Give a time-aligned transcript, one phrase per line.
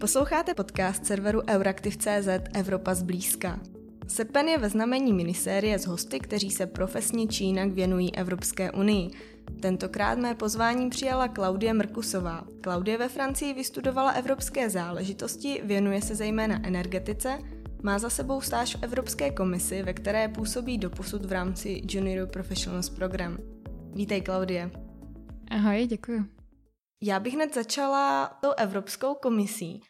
[0.00, 3.60] Posloucháte podcast serveru Euraktiv.cz Evropa zblízka.
[4.08, 9.10] Sepen je ve znamení minisérie z hosty, kteří se profesně či jinak věnují Evropské unii.
[9.60, 12.44] Tentokrát mé pozvání přijala Klaudie Mrkusová.
[12.60, 17.38] Klaudie ve Francii vystudovala evropské záležitosti, věnuje se zejména energetice,
[17.82, 22.90] má za sebou stáž v Evropské komisi, ve které působí doposud v rámci Junior Professionals
[22.90, 23.38] Program.
[23.94, 24.70] Vítej, Klaudie.
[25.50, 26.33] Ahoj, děkuji.
[27.02, 29.82] Já bych hned začala tou Evropskou komisí.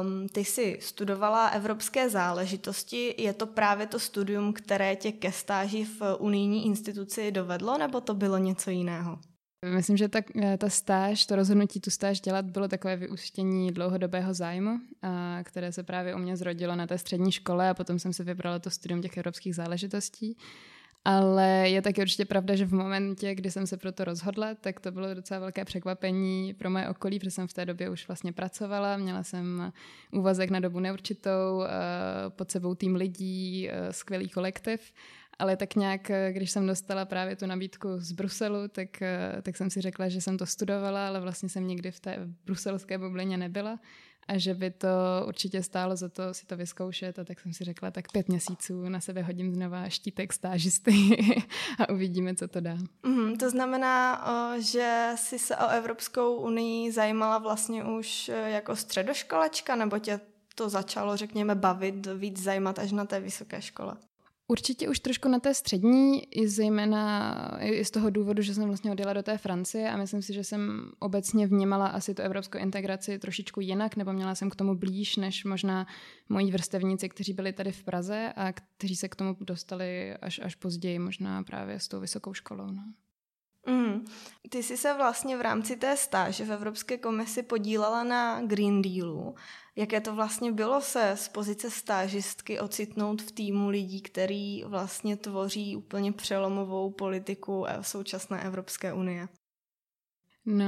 [0.00, 3.14] Um, ty jsi studovala evropské záležitosti.
[3.18, 8.14] Je to právě to studium, které tě ke stáži v unijní instituci dovedlo, nebo to
[8.14, 9.18] bylo něco jiného?
[9.74, 10.20] Myslím, že ta,
[10.58, 15.82] ta stáž, to rozhodnutí tu stáž dělat bylo takové vyústění dlouhodobého zájmu, a, které se
[15.82, 19.02] právě u mě zrodilo na té střední škole a potom jsem se vybrala to studium
[19.02, 20.36] těch evropských záležitostí.
[21.04, 24.80] Ale je taky určitě pravda, že v momentě, kdy jsem se pro to rozhodla, tak
[24.80, 28.32] to bylo docela velké překvapení pro moje okolí, protože jsem v té době už vlastně
[28.32, 29.72] pracovala, měla jsem
[30.12, 31.70] úvazek na dobu neurčitou, eh,
[32.28, 34.92] pod sebou tým lidí, eh, skvělý kolektiv.
[35.38, 39.70] Ale tak nějak, když jsem dostala právě tu nabídku z Bruselu, tak, eh, tak jsem
[39.70, 43.78] si řekla, že jsem to studovala, ale vlastně jsem nikdy v té bruselské bublině nebyla
[44.28, 44.88] a že by to
[45.26, 48.88] určitě stálo za to si to vyzkoušet a tak jsem si řekla, tak pět měsíců
[48.88, 50.92] na sebe hodím znova štítek stážisty
[51.78, 52.76] a uvidíme, co to dá.
[53.02, 54.24] Mm, to znamená,
[54.58, 60.20] že jsi se o Evropskou unii zajímala vlastně už e, jako středoškolačka, nebo tě
[60.54, 63.96] to začalo, řekněme, bavit, víc zajímat až na té vysoké škole?
[64.50, 68.92] Určitě už trošku na té střední, i zejména i z toho důvodu, že jsem vlastně
[68.92, 73.18] odjela do té Francie a myslím si, že jsem obecně vnímala asi tu evropskou integraci
[73.18, 75.86] trošičku jinak, nebo měla jsem k tomu blíž, než možná
[76.28, 80.54] moji vrstevníci, kteří byli tady v Praze a kteří se k tomu dostali až, až
[80.54, 82.66] později, možná právě s tou vysokou školou.
[82.66, 82.82] No.
[83.66, 84.04] Mm.
[84.50, 89.34] Ty jsi se vlastně v rámci té stáže v Evropské komisi podílela na Green Dealu.
[89.76, 95.76] Jaké to vlastně bylo se z pozice stážistky ocitnout v týmu lidí, který vlastně tvoří
[95.76, 99.28] úplně přelomovou politiku současné Evropské unie?
[100.50, 100.66] No,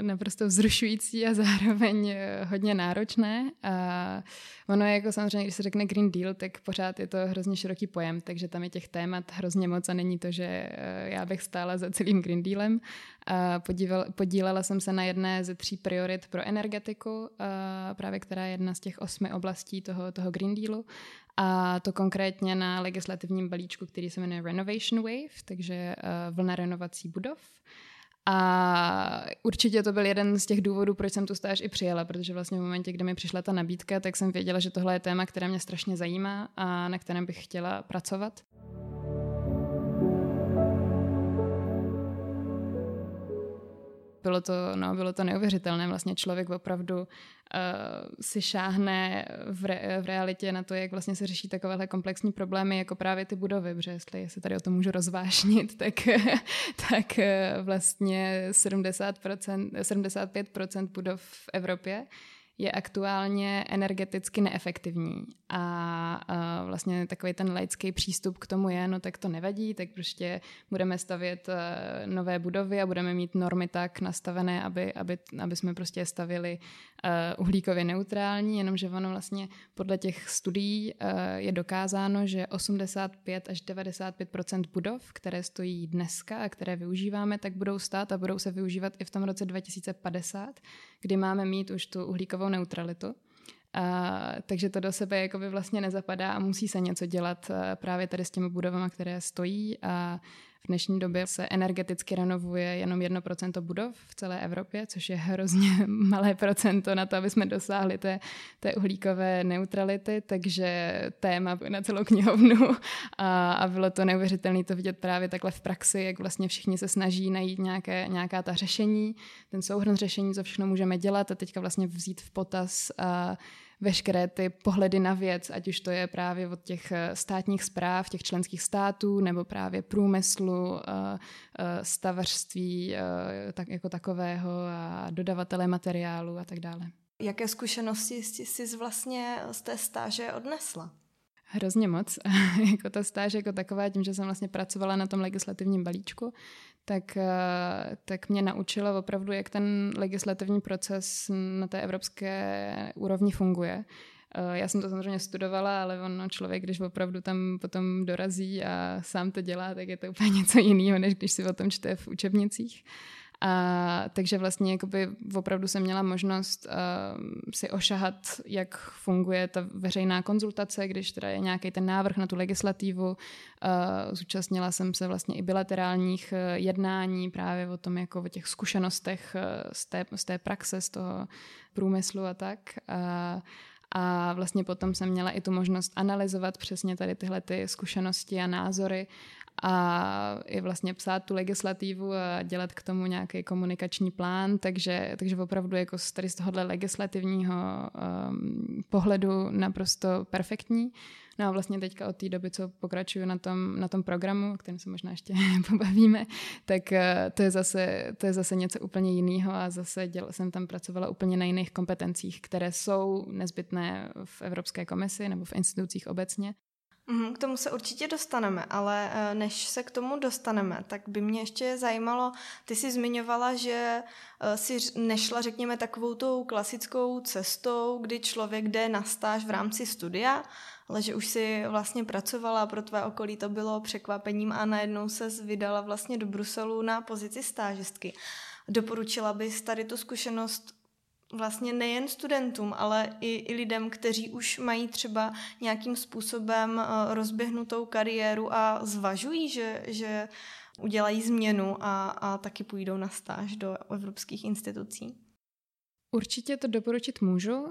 [0.00, 3.52] naprosto vzrušující a zároveň eh, hodně náročné.
[3.62, 4.22] A
[4.68, 7.86] ono je jako samozřejmě, když se řekne Green Deal, tak pořád je to hrozně široký
[7.86, 11.42] pojem, takže tam je těch témat hrozně moc a není to, že eh, já bych
[11.42, 12.80] stála za celým Green Dealem.
[13.26, 17.30] A podíval, podílela jsem se na jedné ze tří priorit pro energetiku,
[17.92, 20.84] právě která je jedna z těch osmi oblastí toho, toho Green Dealu.
[21.36, 25.96] A to konkrétně na legislativním balíčku, který se jmenuje Renovation Wave, takže eh,
[26.30, 27.38] vlna renovací budov.
[28.32, 32.34] A určitě to byl jeden z těch důvodů, proč jsem tu stáž i přijela, protože
[32.34, 35.26] vlastně v momentě, kdy mi přišla ta nabídka, tak jsem věděla, že tohle je téma,
[35.26, 38.40] které mě strašně zajímá a na kterém bych chtěla pracovat.
[44.22, 45.88] Bylo to, no, bylo to neuvěřitelné.
[45.88, 47.06] Vlastně člověk opravdu uh,
[48.20, 52.78] si šáhne v, re, v realitě na to, jak vlastně se řeší takovéhle komplexní problémy,
[52.78, 55.94] jako právě ty budovy, protože jestli se tady o tom můžu rozvášnit, tak,
[56.90, 62.06] tak uh, vlastně 70%, 75% budov v Evropě
[62.60, 65.24] je aktuálně energeticky neefektivní.
[65.48, 70.40] A, vlastně takový ten laický přístup k tomu je, no tak to nevadí, tak prostě
[70.70, 71.54] budeme stavět uh,
[72.14, 77.46] nové budovy a budeme mít normy tak nastavené, aby, aby, aby jsme prostě stavili uh,
[77.46, 84.62] uhlíkově neutrální, jenomže ono vlastně podle těch studií uh, je dokázáno, že 85 až 95%
[84.72, 89.04] budov, které stojí dneska a které využíváme, tak budou stát a budou se využívat i
[89.04, 90.60] v tom roce 2050,
[91.00, 93.14] kdy máme mít už tu uhlíkovou neutralitu.
[93.74, 98.24] A, takže to do sebe jakoby vlastně nezapadá a musí se něco dělat právě tady
[98.24, 100.20] s těmi budovami, které stojí a
[100.64, 105.68] v dnešní době se energeticky renovuje jenom 1% budov v celé Evropě, což je hrozně
[105.86, 108.20] malé procento na to, aby jsme dosáhli té,
[108.60, 112.76] té uhlíkové neutrality, takže téma na celou knihovnu
[113.18, 116.88] a, a bylo to neuvěřitelné to vidět právě takhle v praxi, jak vlastně všichni se
[116.88, 119.16] snaží najít nějaké, nějaká ta řešení,
[119.50, 123.36] ten souhrn řešení, co všechno můžeme dělat a teďka vlastně vzít v potaz a
[123.80, 128.08] veškeré ty pohledy na věc, ať už to je právě od těch eh, státních zpráv,
[128.08, 131.18] těch členských států, nebo právě průmyslu, eh,
[131.58, 132.94] eh, stavařství
[133.52, 136.86] tak jako takového a dodavatele materiálu a tak dále.
[137.22, 140.90] Jaké zkušenosti jsi vlastně z té stáže odnesla?
[141.44, 142.18] Hrozně moc.
[142.70, 146.32] jako ta stáž jako taková, tím, že jsem vlastně pracovala na tom legislativním balíčku,
[146.90, 153.84] tak, eh, tak mě naučila opravdu, jak ten legislativní proces na té evropské úrovni funguje.
[154.34, 158.98] Eh, já jsem to samozřejmě studovala, ale ono člověk, když opravdu tam potom dorazí a
[159.02, 161.96] sám to dělá, tak je to úplně něco jiného, než když si o tom čte
[161.96, 162.84] v učebnicích.
[163.42, 168.14] A, takže vlastně jakoby opravdu jsem měla možnost uh, si ošahat,
[168.46, 173.06] jak funguje ta veřejná konzultace, když teda je nějaký ten návrh na tu legislativu.
[173.08, 173.16] Uh,
[174.12, 179.36] zúčastnila jsem se vlastně i bilaterálních uh, jednání právě o tom, jako o těch zkušenostech
[179.36, 181.28] uh, z, té, z té praxe, z toho
[181.74, 182.58] průmyslu a tak.
[182.88, 183.40] Uh,
[183.92, 188.46] a vlastně potom jsem měla i tu možnost analyzovat přesně tady tyhle ty zkušenosti a
[188.46, 189.06] názory
[189.62, 195.36] a i vlastně psát tu legislativu a dělat k tomu nějaký komunikační plán, takže, takže
[195.36, 197.54] opravdu jako z, tady z tohohle legislativního
[198.30, 200.92] um, pohledu naprosto perfektní.
[201.38, 204.56] No a vlastně teďka od té doby, co pokračuju na tom, na tom programu, o
[204.56, 205.34] kterém se možná ještě
[205.68, 206.26] pobavíme,
[206.64, 206.98] tak uh,
[207.34, 211.08] to je zase, to je zase něco úplně jiného a zase děl, jsem tam pracovala
[211.08, 216.54] úplně na jiných kompetencích, které jsou nezbytné v Evropské komisi nebo v institucích obecně.
[217.10, 221.20] Mhm, k tomu se určitě dostaneme, ale eh, než se k tomu dostaneme, tak by
[221.20, 222.32] mě ještě zajímalo,
[222.64, 224.02] ty jsi zmiňovala, že
[224.40, 229.86] eh, si nešla, řekněme, takovou tou klasickou cestou, kdy člověk jde na stáž v rámci
[229.86, 230.42] studia,
[230.88, 235.28] ale že už si vlastně pracovala, pro tvé okolí to bylo překvapením a najednou se
[235.28, 238.12] vydala vlastně do Bruselu na pozici stážistky.
[238.68, 240.79] Doporučila bys tady tu zkušenost
[241.32, 247.86] vlastně nejen studentům, ale i, i lidem, kteří už mají třeba nějakým způsobem uh, rozběhnutou
[247.86, 250.28] kariéru a zvažují, že, že
[250.78, 255.29] udělají změnu a, a taky půjdou na stáž do evropských institucí.
[256.12, 257.60] Určitě to doporučit můžu.
[257.60, 257.70] Uh,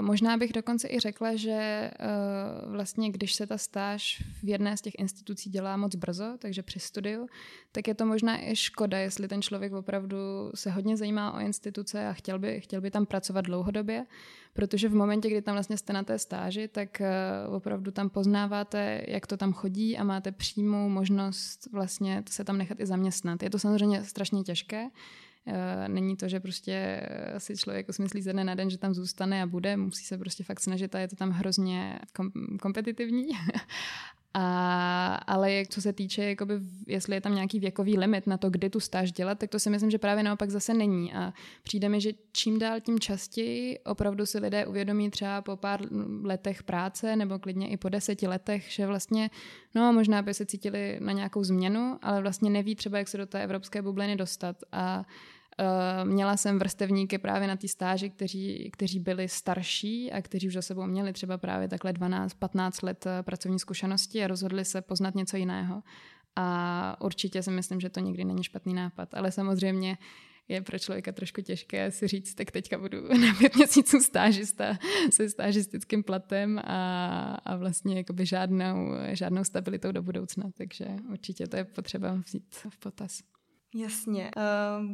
[0.00, 4.80] možná bych dokonce i řekla, že uh, vlastně když se ta stáž v jedné z
[4.80, 7.26] těch institucí dělá moc brzo, takže při studiu,
[7.72, 10.16] tak je to možná i škoda, jestli ten člověk opravdu
[10.54, 14.06] se hodně zajímá o instituce a chtěl by, chtěl by tam pracovat dlouhodobě,
[14.52, 17.02] protože v momentě, kdy tam vlastně jste na té stáži, tak
[17.48, 22.58] uh, opravdu tam poznáváte, jak to tam chodí a máte přímou možnost vlastně se tam
[22.58, 23.42] nechat i zaměstnat.
[23.42, 25.31] Je to samozřejmě strašně těžké, Eh,
[25.88, 27.06] není to, že prostě
[27.38, 30.44] si člověk usmyslí ze dne na den, že tam zůstane a bude, musí se prostě
[30.44, 33.28] fakt snažit a je to tam hrozně kom- kompetitivní.
[34.34, 36.54] A, ale jak, co se týče, jakoby,
[36.86, 39.70] jestli je tam nějaký věkový limit na to, kdy tu stáž dělat, tak to si
[39.70, 41.14] myslím, že právě naopak zase není.
[41.14, 41.32] A
[41.62, 45.80] přijde mi, že čím dál tím častěji opravdu si lidé uvědomí třeba po pár
[46.22, 49.30] letech práce nebo klidně i po deseti letech, že vlastně,
[49.74, 53.26] no možná by se cítili na nějakou změnu, ale vlastně neví třeba, jak se do
[53.26, 54.56] té evropské bubliny dostat.
[54.72, 55.04] A
[56.04, 60.62] měla jsem vrstevníky právě na té stáži, kteří, kteří byli starší a kteří už za
[60.62, 65.36] sebou měli třeba právě takhle 12-15 let eh, pracovní zkušenosti a rozhodli se poznat něco
[65.36, 65.82] jiného.
[66.36, 69.14] A určitě si myslím, že to nikdy není špatný nápad.
[69.14, 69.98] Ale samozřejmě
[70.48, 74.78] je pro člověka trošku těžké si říct, tak teďka budu na pět měsíců stážista
[75.10, 80.50] se stážistickým platem a, a vlastně jakoby žádnou, žádnou stabilitou do budoucna.
[80.56, 83.20] Takže určitě to je potřeba vzít v potaz.
[83.74, 84.30] Jasně.
[84.36, 84.42] Eh,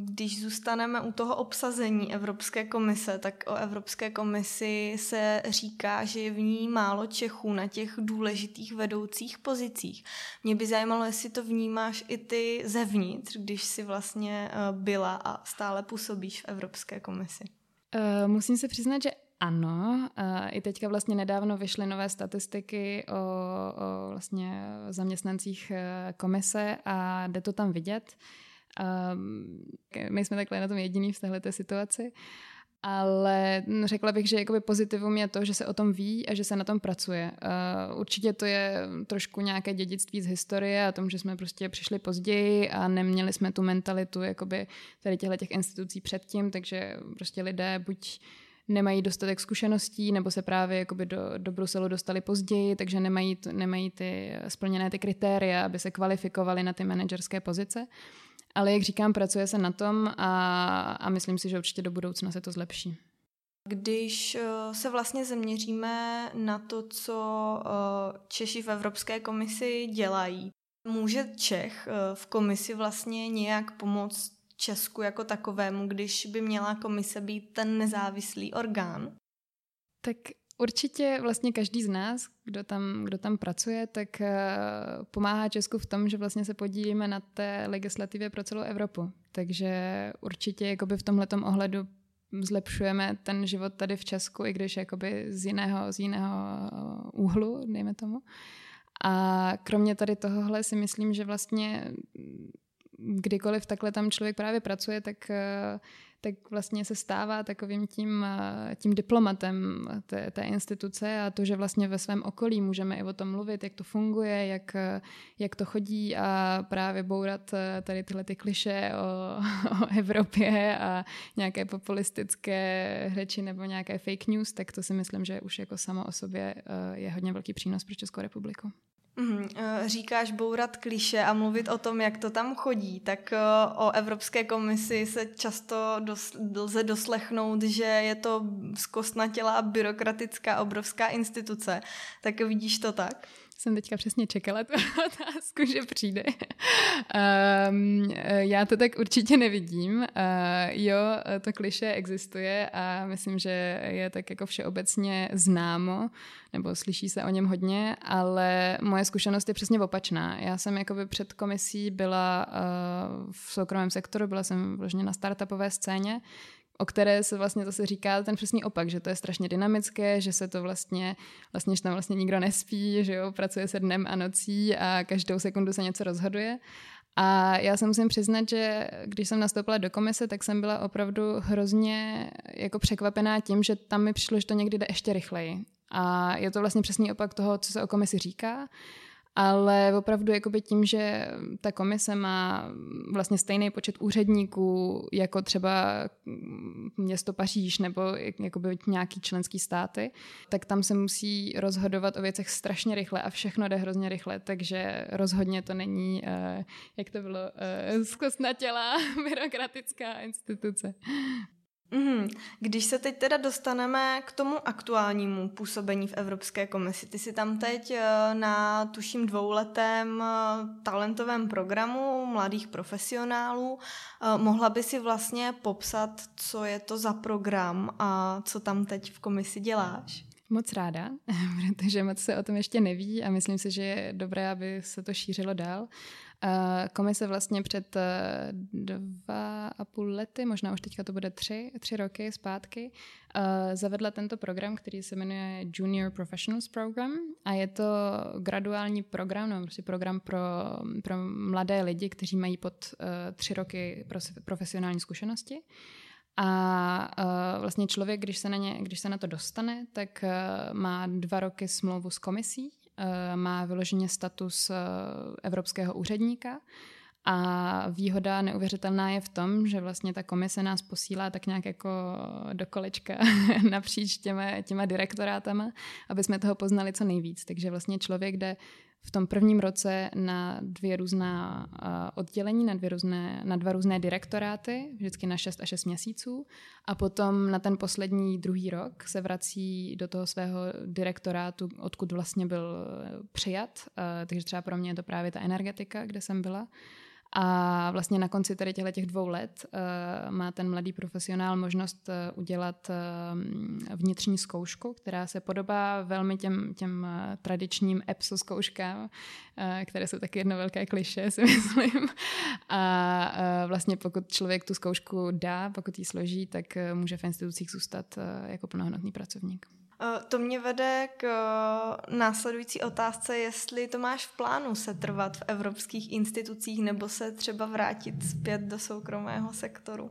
[0.05, 6.31] když zůstaneme u toho obsazení Evropské komise, tak o Evropské komisi se říká, že je
[6.31, 10.05] v ní málo Čechů na těch důležitých vedoucích pozicích.
[10.45, 15.45] Mě by zajímalo, jestli to vnímáš i ty zevnitř, když si vlastně eh, byla a
[15.45, 17.45] stále působíš v Evropské komisi.
[17.95, 19.11] Uh, musím se přiznat, že
[19.41, 20.09] ano,
[20.51, 25.73] i teďka vlastně nedávno vyšly nové statistiky o, o vlastně zaměstnancích
[26.17, 28.17] komise a jde to tam vidět.
[29.13, 29.63] Um,
[30.11, 32.13] my jsme takhle na tom jediný v této situaci.
[32.83, 36.45] Ale řekla bych, že jakoby pozitivum je to, že se o tom ví a že
[36.45, 37.31] se na tom pracuje.
[37.91, 41.99] Uh, určitě to je trošku nějaké dědictví z historie a tom, že jsme prostě přišli
[41.99, 44.67] později a neměli jsme tu mentalitu jakoby
[45.03, 48.21] tady těchto těch institucí předtím, takže prostě lidé buď
[48.69, 53.91] nemají dostatek zkušeností, nebo se právě jakoby do, do Bruselu dostali později, takže nemají, nemají
[53.91, 57.87] ty splněné ty kritéria, aby se kvalifikovali na ty manažerské pozice.
[58.59, 62.33] Ale jak říkám, pracuje se na tom a, a myslím si, že určitě do budoucna
[62.33, 62.97] se to zlepší.
[63.69, 70.51] Když eh, se vlastně zaměříme na to, co eh, Češi v Evropské komisi dělají,
[70.89, 77.21] může Čech eh, v komisi vlastně nějak pomoct Česku jako takovému, když by měla komise
[77.21, 79.17] být ten nezávislý orgán?
[80.01, 80.17] Tak
[80.59, 84.57] Určitě vlastně každý z nás, kdo tam, kdo tam pracuje, tak eh,
[85.11, 89.13] pomáhá Česku v tom, že vlastně se podílíme na té legislativě pro celou Evropu.
[89.33, 89.73] Takže
[90.21, 91.87] určitě jakoby v tomhle ohledu
[92.33, 96.37] zlepšujeme ten život tady v Česku, i když jakoby z jiného, z jiného
[97.13, 98.23] úhlu, dejme tomu.
[99.05, 101.93] A kromě tady tohohle si myslím, že vlastně
[102.99, 105.81] kdykoliv takhle tam člověk právě pracuje, tak, eh,
[106.21, 111.57] tak vlastně se stává takovým tím, eh, tím diplomatem té, té instituce a to, že
[111.57, 115.01] vlastně ve svém okolí můžeme i o tom mluvit, jak to funguje, jak, eh,
[115.39, 119.41] jak to chodí a právě bourat tady tyhle ty kliše o,
[119.85, 121.05] o Evropě a
[121.37, 126.05] nějaké populistické řeči nebo nějaké fake news, tak to si myslím, že už jako samo
[126.05, 126.55] o sobě
[126.95, 128.73] je hodně velký přínos pro Českou republiku.
[129.19, 129.49] Mm,
[129.87, 133.39] říkáš bourat kliše a mluvit o tom, jak to tam chodí, tak eh,
[133.77, 141.81] o Evropské komisi se často dos, lze doslechnout, že je to zkostnatělá byrokratická obrovská instituce.
[142.21, 143.27] Tak vidíš to tak?
[143.59, 144.73] Jsem teďka přesně čekala tu
[145.07, 146.23] otázku, že přijde.
[147.71, 149.99] Um, já to tak určitě nevidím.
[149.99, 150.05] Uh,
[150.71, 150.97] jo,
[151.41, 156.11] to kliše existuje a myslím, že je tak jako všeobecně známo,
[156.53, 160.39] nebo slyší se o něm hodně, ale moje zkušenost je přesně opačná.
[160.39, 165.71] Já jsem jakoby před komisí byla uh, v soukromém sektoru, byla jsem vložně na startupové
[165.71, 166.21] scéně,
[166.79, 170.33] o které se vlastně zase říká ten přesný opak, že to je strašně dynamické, že
[170.33, 171.17] se to vlastně,
[171.53, 175.39] vlastně, že tam vlastně nikdo nespí, že jo, pracuje se dnem a nocí a každou
[175.39, 176.59] sekundu se něco rozhoduje.
[177.17, 181.23] A já se musím přiznat, že když jsem nastoupila do komise, tak jsem byla opravdu
[181.39, 185.65] hrozně jako překvapená tím, že tam mi přišlo, že to někdy jde ještě rychleji.
[185.91, 188.69] A je to vlastně přesný opak toho, co se o komisi říká
[189.35, 191.29] ale opravdu jakoby tím, že
[191.61, 192.71] ta komise má
[193.13, 196.05] vlastně stejný počet úředníků jako třeba
[196.97, 198.03] město Paříž nebo
[198.41, 200.11] jakoby nějaký členský státy,
[200.49, 205.07] tak tam se musí rozhodovat o věcech strašně rychle a všechno jde hrozně rychle, takže
[205.11, 206.65] rozhodně to není, eh,
[206.97, 210.95] jak to bylo, eh, zkostnatělá byrokratická instituce.
[211.91, 212.29] Mm,
[212.61, 217.59] když se teď teda dostaneme k tomu aktuálnímu působení v Evropské komisi, ty si tam
[217.59, 223.79] teď eh, na tuším dvouletém eh, talentovém programu mladých profesionálů.
[224.23, 229.13] Eh, mohla by si vlastně popsat, co je to za program a co tam teď
[229.13, 230.25] v komisi děláš?
[230.51, 231.11] Moc ráda,
[231.77, 235.03] protože moc se o tom ještě neví a myslím si, že je dobré, aby se
[235.03, 235.89] to šířilo dál.
[236.93, 241.97] Komise vlastně před eh, dva a půl lety, možná už teďka to bude tři, tři
[241.97, 242.93] roky zpátky,
[243.35, 247.13] eh, zavedla tento program, který se jmenuje Junior Professionals Program
[247.45, 247.85] a je to
[248.39, 250.39] graduální program, no prostě program pro,
[251.05, 254.07] pro mladé lidi, kteří mají pod eh, tři roky
[254.45, 255.61] profesionální zkušenosti.
[256.41, 260.25] A vlastně člověk, když se, na ně, když se na to dostane, tak
[260.73, 262.78] má dva roky smlouvu s komisí Eh,
[263.37, 264.75] má vyloženě status eh,
[265.43, 266.61] evropského úředníka.
[267.25, 271.91] A výhoda neuvěřitelná je v tom, že vlastně ta komise nás posílá tak nějak jako
[272.53, 273.15] do kolečka
[273.71, 275.73] napříč těma, těma direktorátama,
[276.09, 277.45] aby jsme toho poznali co nejvíc.
[277.45, 278.57] Takže vlastně člověk jde
[279.03, 281.67] v tom prvním roce na dvě různá
[282.15, 286.47] oddělení, na, dvě různé, na dva různé direktoráty, vždycky na 6 a 6 měsíců.
[286.85, 292.47] A potom na ten poslední druhý rok se vrací do toho svého direktorátu, odkud vlastně
[292.47, 292.87] byl
[293.33, 293.81] přijat.
[294.27, 296.69] Takže třeba pro mě je to právě ta energetika, kde jsem byla.
[297.33, 302.09] A vlastně na konci tady těchto těch dvou let uh, má ten mladý profesionál možnost
[302.09, 307.07] uh, udělat uh, vnitřní zkoušku, která se podobá velmi těm, těm
[307.43, 309.11] tradičním EPSO zkouškám,
[309.87, 312.09] které jsou taky jedno velké kliše, si myslím.
[312.69, 313.33] A
[313.67, 318.67] vlastně pokud člověk tu zkoušku dá, pokud ji složí, tak může v institucích zůstat jako
[318.67, 319.67] plnohodnotný pracovník.
[320.01, 325.37] Eh, to mě vede k eh, následující otázce, jestli to máš v plánu se trvat
[325.37, 330.11] v evropských institucích nebo se třeba vrátit zpět do soukromého sektoru.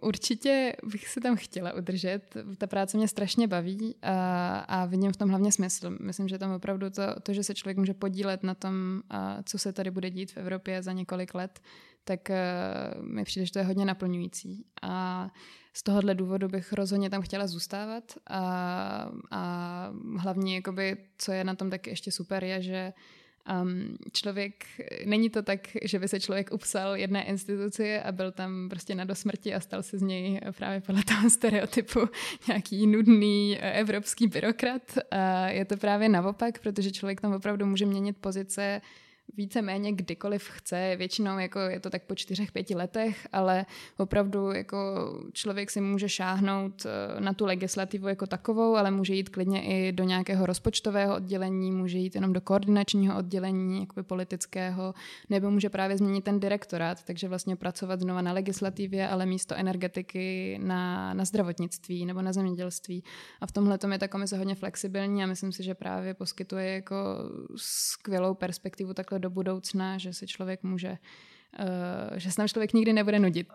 [0.00, 2.36] Určitě bych se tam chtěla udržet.
[2.58, 5.96] Ta práce mě strašně baví a, a vidím v tom hlavně smysl.
[6.00, 9.02] Myslím, že tam opravdu to, to, že se člověk může podílet na tom,
[9.44, 11.60] co se tady bude dít v Evropě za několik let,
[12.04, 14.64] tak uh, mi přijde, že to je hodně naplňující.
[14.82, 15.28] A
[15.72, 18.40] z tohohle důvodu bych rozhodně tam chtěla zůstávat a,
[19.30, 22.92] a hlavně, jakoby, co je na tom tak ještě super, je, že
[23.62, 24.64] um, člověk,
[25.04, 29.04] není to tak, že by se člověk upsal jedné instituci a byl tam prostě na
[29.04, 32.00] dosmrti a stal se z něj právě podle toho stereotypu
[32.48, 34.82] nějaký nudný evropský byrokrat.
[35.10, 38.80] A je to právě naopak, protože člověk tam opravdu může měnit pozice
[39.36, 40.94] víceméně kdykoliv chce.
[40.96, 43.66] Většinou jako je to tak po čtyřech, pěti letech, ale
[43.96, 44.76] opravdu jako
[45.32, 49.92] člověk si může šáhnout eh, na tu legislativu jako takovou, ale může jít klidně i
[49.92, 54.94] do nějakého rozpočtového oddělení, může jít jenom do koordinačního oddělení, jakoby politického,
[55.30, 60.58] nebo může právě změnit ten direktorát, takže vlastně pracovat znova na legislativě, ale místo energetiky
[60.62, 63.04] na, na zdravotnictví nebo na zemědělství.
[63.40, 66.96] A v tomhle je ta komise hodně flexibilní a myslím si, že právě poskytuje jako
[67.56, 72.92] skvělou perspektivu takhle do budoucna, že se člověk může, uh, že se tam člověk nikdy
[72.92, 73.48] nebude nudit.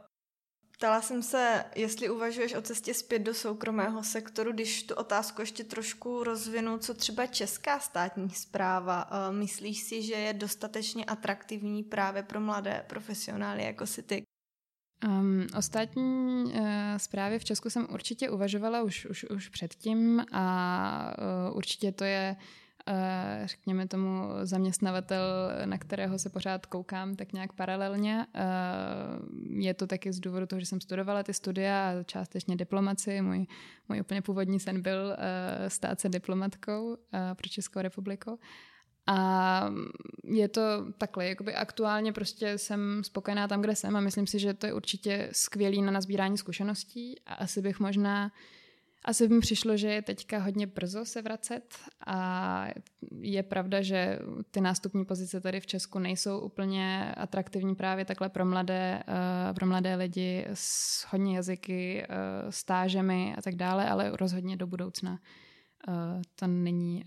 [0.78, 5.64] Ptala jsem se, jestli uvažuješ o cestě zpět do soukromého sektoru, když tu otázku ještě
[5.64, 9.10] trošku rozvinu, co třeba česká státní zpráva.
[9.12, 14.24] Eh, myslíš si, že je dostatečně atraktivní právě pro mladé profesionály jako si ty?
[15.08, 16.62] Um, ostatní uh,
[16.98, 21.16] zprávy v Česku jsem určitě uvažovala už, už, už předtím a
[21.50, 22.63] uh, určitě to je Uh,
[23.46, 25.22] řekněme tomu zaměstnavatel,
[25.66, 28.28] na kterého se pořád koukám tak nějak paralelně.
[28.36, 33.22] Uh, je to taky z důvodu toho, že jsem studovala ty studia a částečně diplomaci.
[33.22, 33.46] Můj,
[33.90, 35.16] můj úplně původní sen byl uh,
[35.68, 38.40] stát se diplomatkou pro Českou republiku.
[39.08, 39.70] A
[40.24, 40.62] je to
[40.98, 44.74] takhle, jakoby aktuálně prostě jsem spokojená tam, kde jsem a myslím si, že to je
[44.74, 48.32] určitě skvělý na nazbírání zkušeností a asi bych možná
[49.06, 51.76] asi by mi přišlo, že je teďka hodně brzo se vracet
[52.08, 52.68] a
[53.22, 54.20] je pravda, že
[54.52, 59.68] ty nástupní pozice tady v Česku nejsou úplně atraktivní právě takhle pro mladé, uh, pro
[59.68, 62.16] mladé lidi s hodně jazyky, uh,
[62.50, 65.20] stážemi a tak dále, ale rozhodně do budoucna
[65.88, 67.04] uh, to není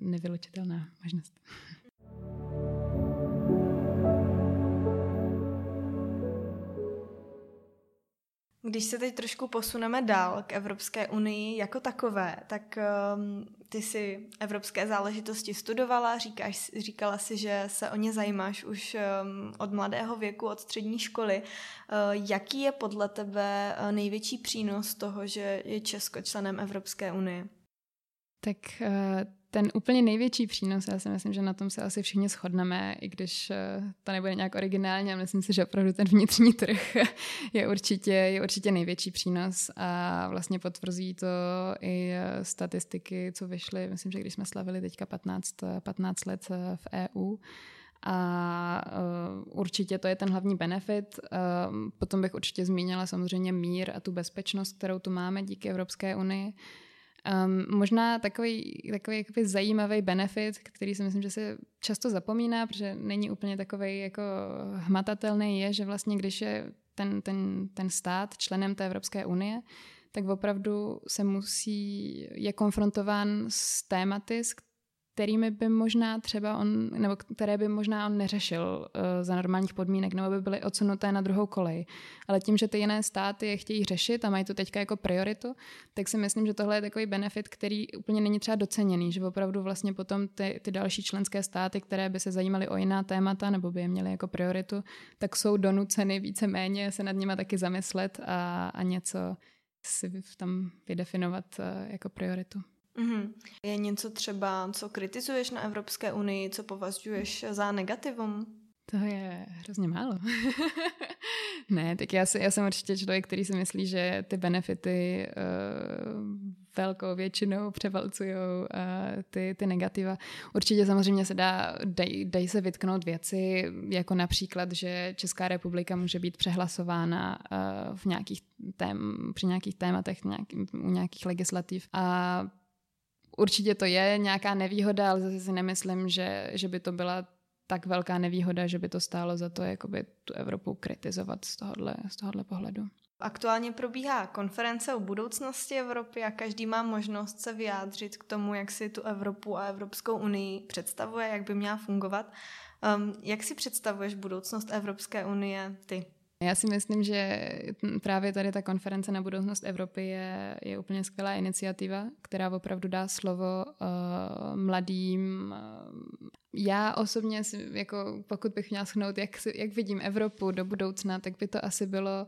[0.00, 1.40] nevylučitelná možnost.
[8.62, 12.78] Když se teď trošku posuneme dál k Evropské unii jako takové, tak
[13.16, 18.96] um, ty si evropské záležitosti studovala, říkáš, říkala si, že se o ně zajímáš už
[18.96, 21.42] um, od mladého věku, od střední školy.
[21.42, 27.48] Uh, jaký je podle tebe uh, největší přínos toho, že je Česko členem Evropské unie?
[28.40, 32.28] Tak uh, ten úplně největší přínos, já si myslím, že na tom se asi všichni
[32.28, 36.96] shodneme, i když uh, to nebude nějak originálně, myslím si, že opravdu ten vnitřní trh
[37.52, 41.26] je určitě, je určitě největší přínos a vlastně potvrzují to
[41.80, 46.86] i uh, statistiky, co vyšly, myslím, že když jsme slavili teďka 15, 15 let v
[46.92, 47.36] EU,
[48.02, 48.82] a
[49.44, 51.20] určitě to je ten hlavní benefit.
[51.98, 56.52] Potom bych určitě zmínila samozřejmě mír a tu bezpečnost, kterou tu máme díky Evropské unii.
[57.44, 62.94] Um, možná takový, takový jakoby zajímavý benefit, který si myslím, že se často zapomíná, protože
[62.94, 64.22] není úplně takový jako
[64.74, 69.60] hmatatelný, je, že vlastně když je ten, ten, ten stát členem té Evropské unie,
[70.12, 74.54] tak opravdu se musí, je konfrontován s tématy, s
[75.20, 80.14] kterými by možná třeba on, nebo které by možná on neřešil uh, za normálních podmínek,
[80.14, 81.86] nebo by byly odsunuté na druhou kolej.
[82.28, 85.54] Ale tím, že ty jiné státy je chtějí řešit a mají to teďka jako prioritu,
[85.94, 89.62] tak si myslím, že tohle je takový benefit, který úplně není třeba doceněný, že opravdu
[89.62, 93.70] vlastně potom ty, ty další členské státy, které by se zajímaly o jiná témata nebo
[93.70, 94.84] by je měly jako prioritu,
[95.18, 99.18] tak jsou donuceny víceméně se nad nimi taky zamyslet a, a něco
[99.86, 102.60] si tam vydefinovat uh, jako prioritu.
[102.98, 103.32] Mm-hmm.
[103.64, 108.60] Je něco třeba, co kritizuješ na Evropské unii, co považuješ za negativum?
[108.90, 110.18] To je hrozně málo.
[111.70, 116.50] ne, tak já, si, já jsem určitě člověk, který si myslí, že ty benefity uh,
[116.76, 118.66] velkou většinou převalcují uh,
[119.30, 120.16] ty, ty negativa.
[120.54, 126.18] Určitě samozřejmě se dá, dají daj se vytknout věci, jako například, že Česká republika může
[126.18, 128.42] být přehlasována uh, v nějakých
[128.76, 131.88] tém, při nějakých tématech, nějaký, u nějakých legislativ.
[131.92, 132.46] A
[133.36, 137.26] určitě to je nějaká nevýhoda, ale zase si nemyslím, že, že by to byla
[137.66, 141.94] tak velká nevýhoda, že by to stálo za to jakoby tu Evropu kritizovat z tohohle,
[142.08, 142.86] z tohohle pohledu.
[143.20, 148.70] Aktuálně probíhá konference o budoucnosti Evropy a každý má možnost se vyjádřit k tomu, jak
[148.70, 152.32] si tu Evropu a Evropskou unii představuje, jak by měla fungovat.
[152.96, 156.06] Um, jak si představuješ budoucnost Evropské unie ty?
[156.42, 157.48] Já si myslím, že
[158.02, 163.08] právě tady ta konference na budoucnost Evropy je, je úplně skvělá iniciativa, která opravdu dá
[163.08, 165.54] slovo uh, mladým.
[166.52, 171.48] Já osobně, jako pokud bych měla schnout, jak, jak vidím Evropu do budoucna, tak by
[171.48, 172.26] to asi bylo,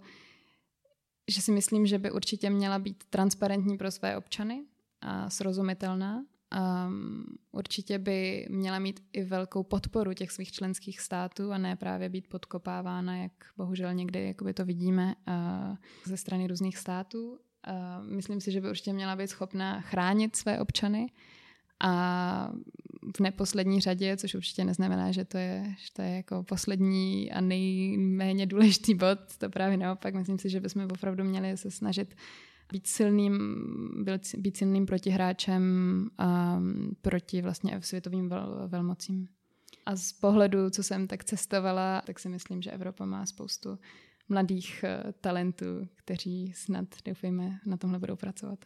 [1.31, 4.64] že si myslím, že by určitě měla být transparentní pro své občany
[5.01, 11.58] a srozumitelná um, určitě by měla mít i velkou podporu těch svých členských států a
[11.58, 17.30] ne právě být podkopávána, jak bohužel někdy jakoby to vidíme uh, ze strany různých států.
[17.30, 21.06] Uh, myslím si, že by určitě měla být schopna chránit své občany
[21.82, 22.52] a
[23.16, 27.40] v neposlední řadě, což určitě neznamená, že to je, že to je jako poslední a
[27.40, 30.14] nejméně důležitý bod, to právě naopak.
[30.14, 32.14] Myslím si, že bychom opravdu měli se snažit
[32.72, 33.38] být silným,
[34.37, 39.28] být silným protihráčem um, proti vlastně světovým vel, velmocím.
[39.87, 43.78] A z pohledu, co jsem tak cestovala, tak si myslím, že Evropa má spoustu
[44.28, 48.58] mladých uh, talentů, kteří snad, doufejme, na tomhle budou pracovat.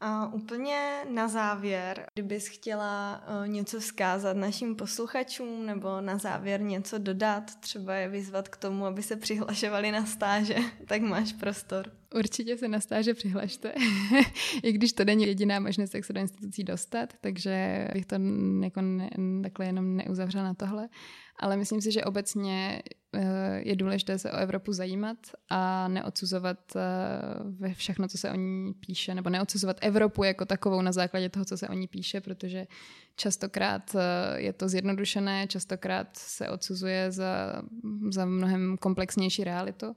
[0.00, 6.98] A úplně na závěr, kdybys chtěla uh, něco vzkázat našim posluchačům nebo na závěr něco
[6.98, 11.92] dodat, třeba je vyzvat k tomu, aby se přihlašovali na stáže, tak máš prostor.
[12.14, 13.74] Určitě se na stáže přihlašte,
[14.62, 18.16] i když to není jediná možnost, jak se do institucí dostat, takže bych to
[18.62, 19.10] jako ne,
[19.42, 20.88] takhle jenom neuzavřela na tohle.
[21.40, 23.03] Ale myslím si, že obecně eh,
[23.58, 25.18] je důležité se o Evropu zajímat
[25.50, 26.80] a neodsuzovat eh,
[27.44, 31.44] ve všechno, co se o ní píše, nebo neodsuzovat Evropu jako takovou na základě toho,
[31.44, 32.66] co se o ní píše, protože
[33.16, 37.62] častokrát eh, je to zjednodušené, častokrát se odsuzuje za,
[38.10, 39.96] za mnohem komplexnější realitu.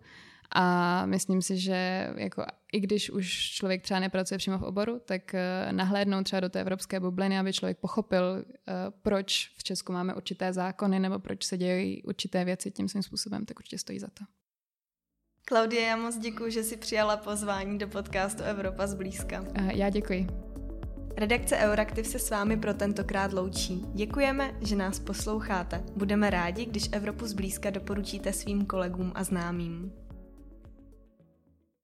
[0.51, 5.21] A myslím si, že jako, i když už člověk třeba nepracuje přímo v oboru, tak
[5.33, 10.15] uh, nahlédnout třeba do té evropské bubliny, aby člověk pochopil, uh, proč v Česku máme
[10.15, 14.07] určité zákony nebo proč se dějí určité věci tím svým způsobem, tak určitě stojí za
[14.07, 14.23] to.
[15.45, 19.41] Klaudie, já moc děkuji, že jsi přijala pozvání do podcastu Evropa zblízka.
[19.41, 20.27] Uh, já děkuji.
[21.17, 23.85] Redakce Euraktiv se s vámi pro tentokrát loučí.
[23.93, 25.83] Děkujeme, že nás posloucháte.
[25.95, 30.06] Budeme rádi, když Evropu zblízka doporučíte svým kolegům a známým.